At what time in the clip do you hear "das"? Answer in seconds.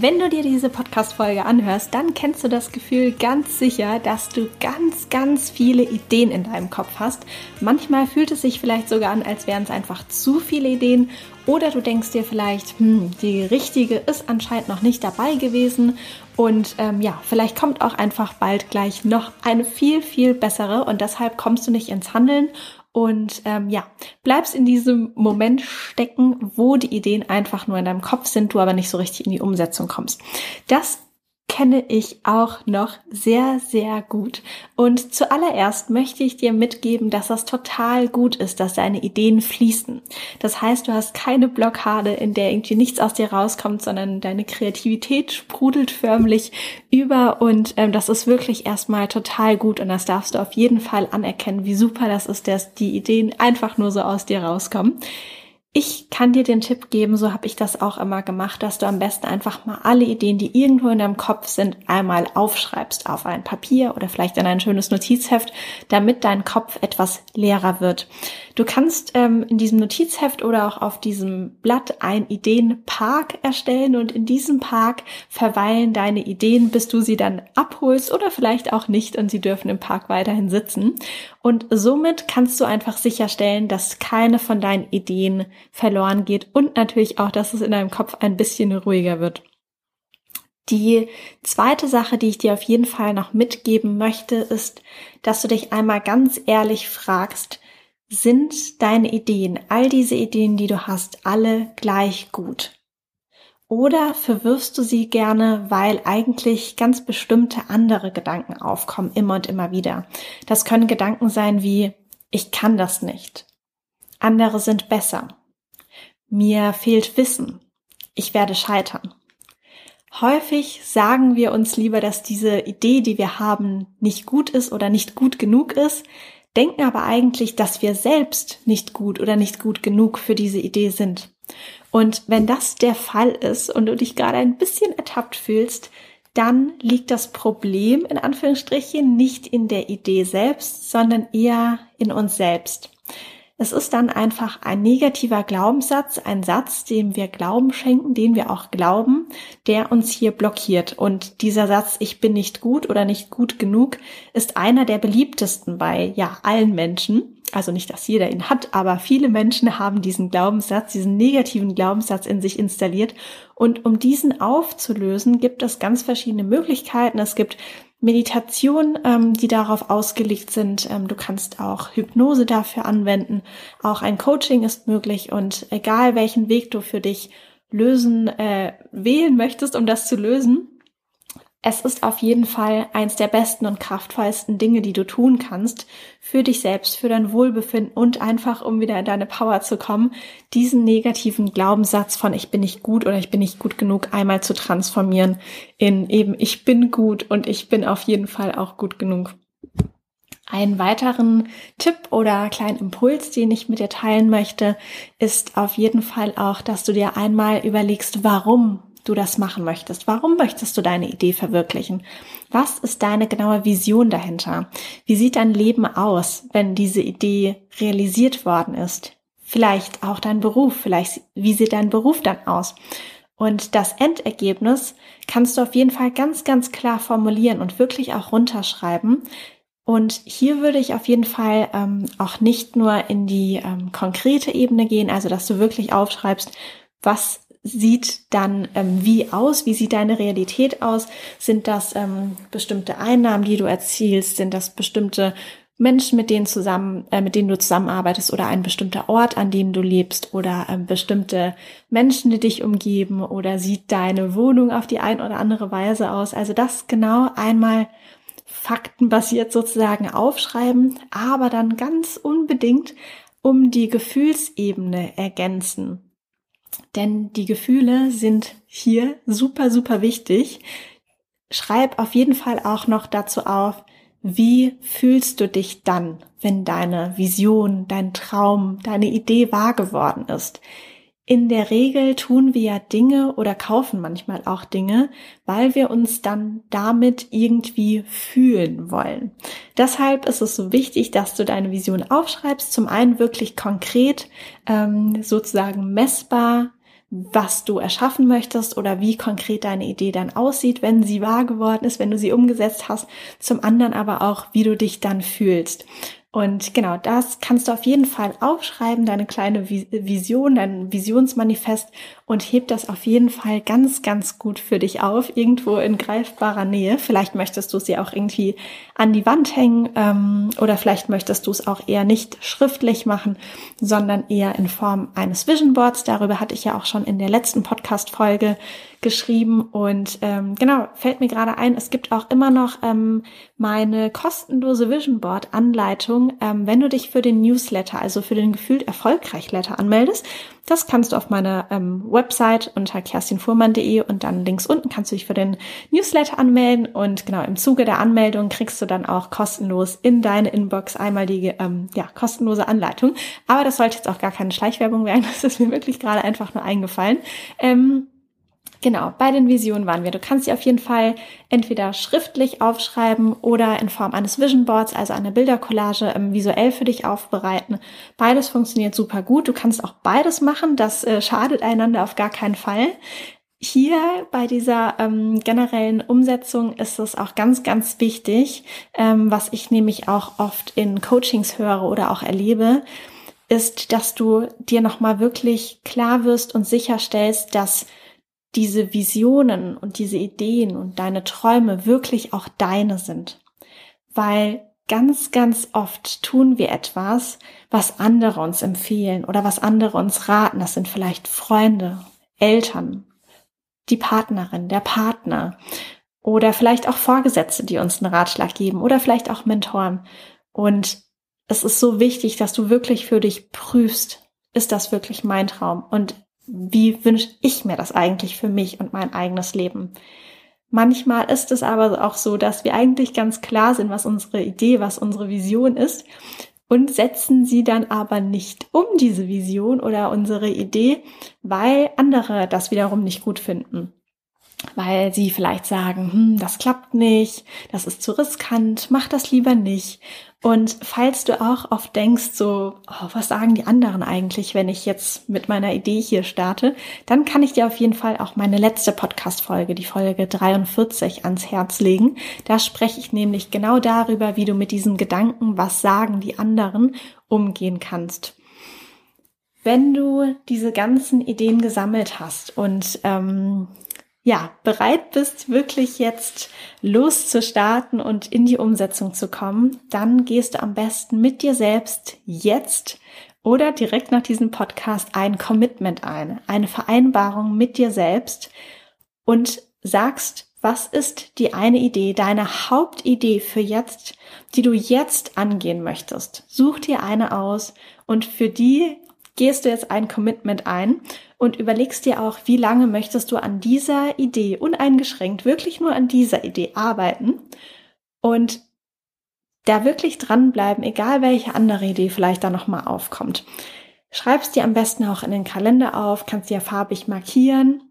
2.48-2.72, 30.68-30.98, 37.26-37.44, 40.38-40.62, 47.92-48.08, 49.88-50.06, 52.08-52.24, 57.56-57.80, 110.46-110.66, 112.76-113.00, 132.46-132.76, 137.10-137.30, 179.86-180.08, 209.14-209.38, 223.74-223.94, 241.68-241.94, 244.52-244.70, 256.52-256.86, 306.96-307.40, 312.68-312.88, 340.66-340.86, 353.64-353.78, 355.32-355.42, 370.74-371.04, 400.60-400.74, 414.72-414.92, 417.76-417.92, 432.48-432.70, 436.38-436.58, 437.70-437.86, 439.08-439.30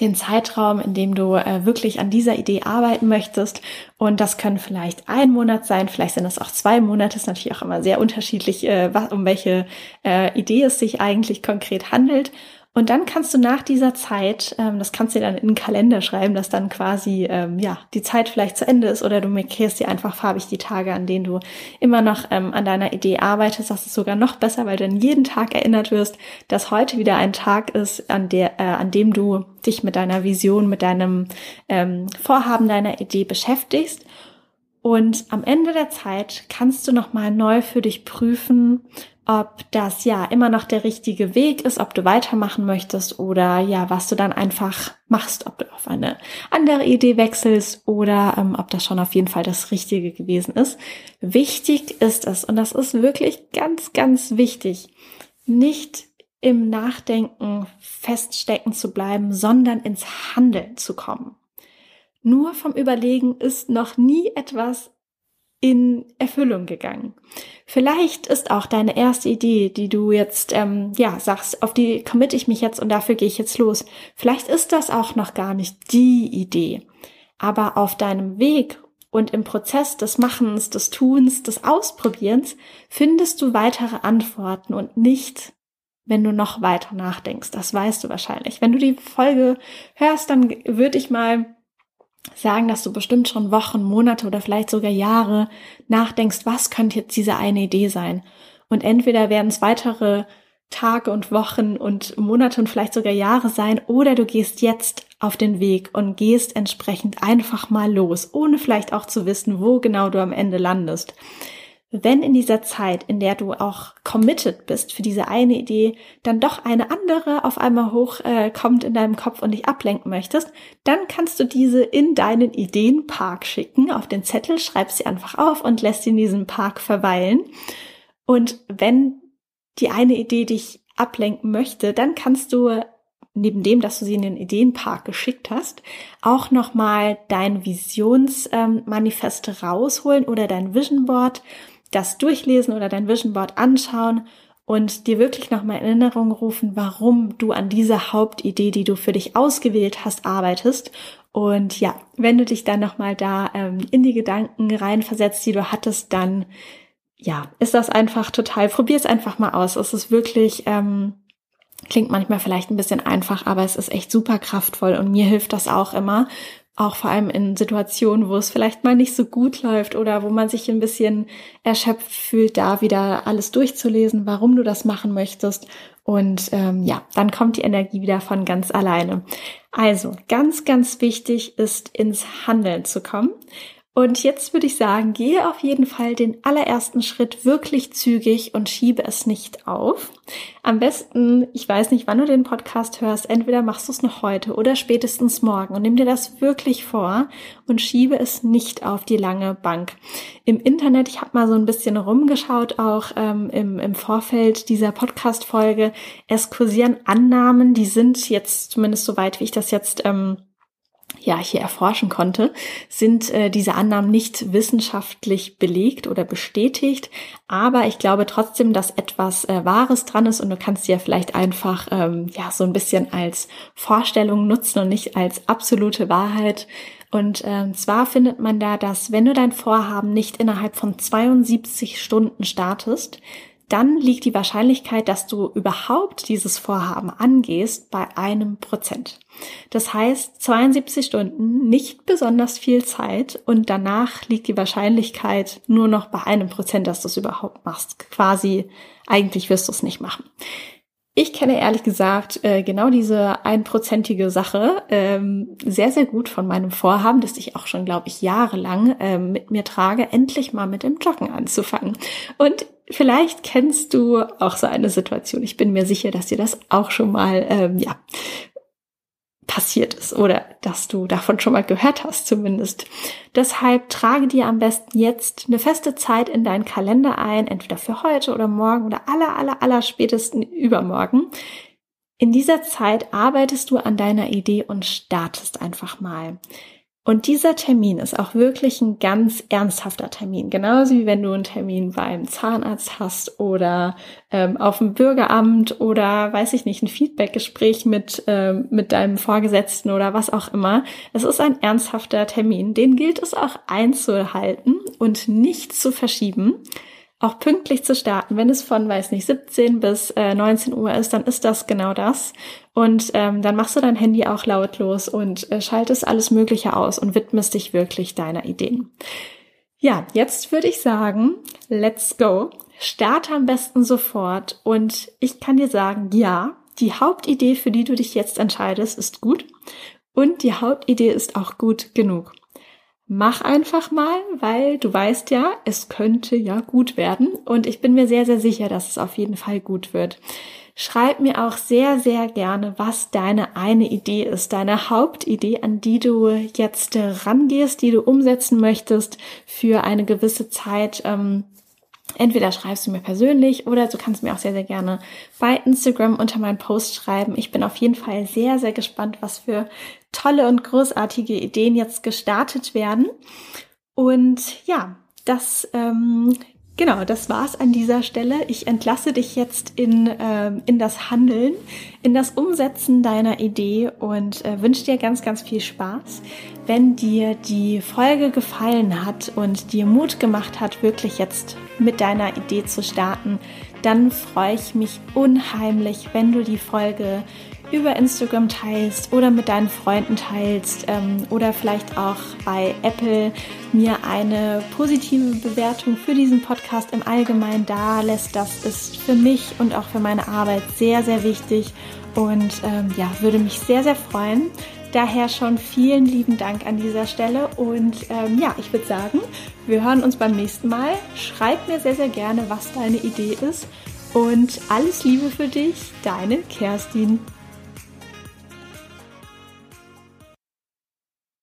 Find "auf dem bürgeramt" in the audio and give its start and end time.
294.56-295.82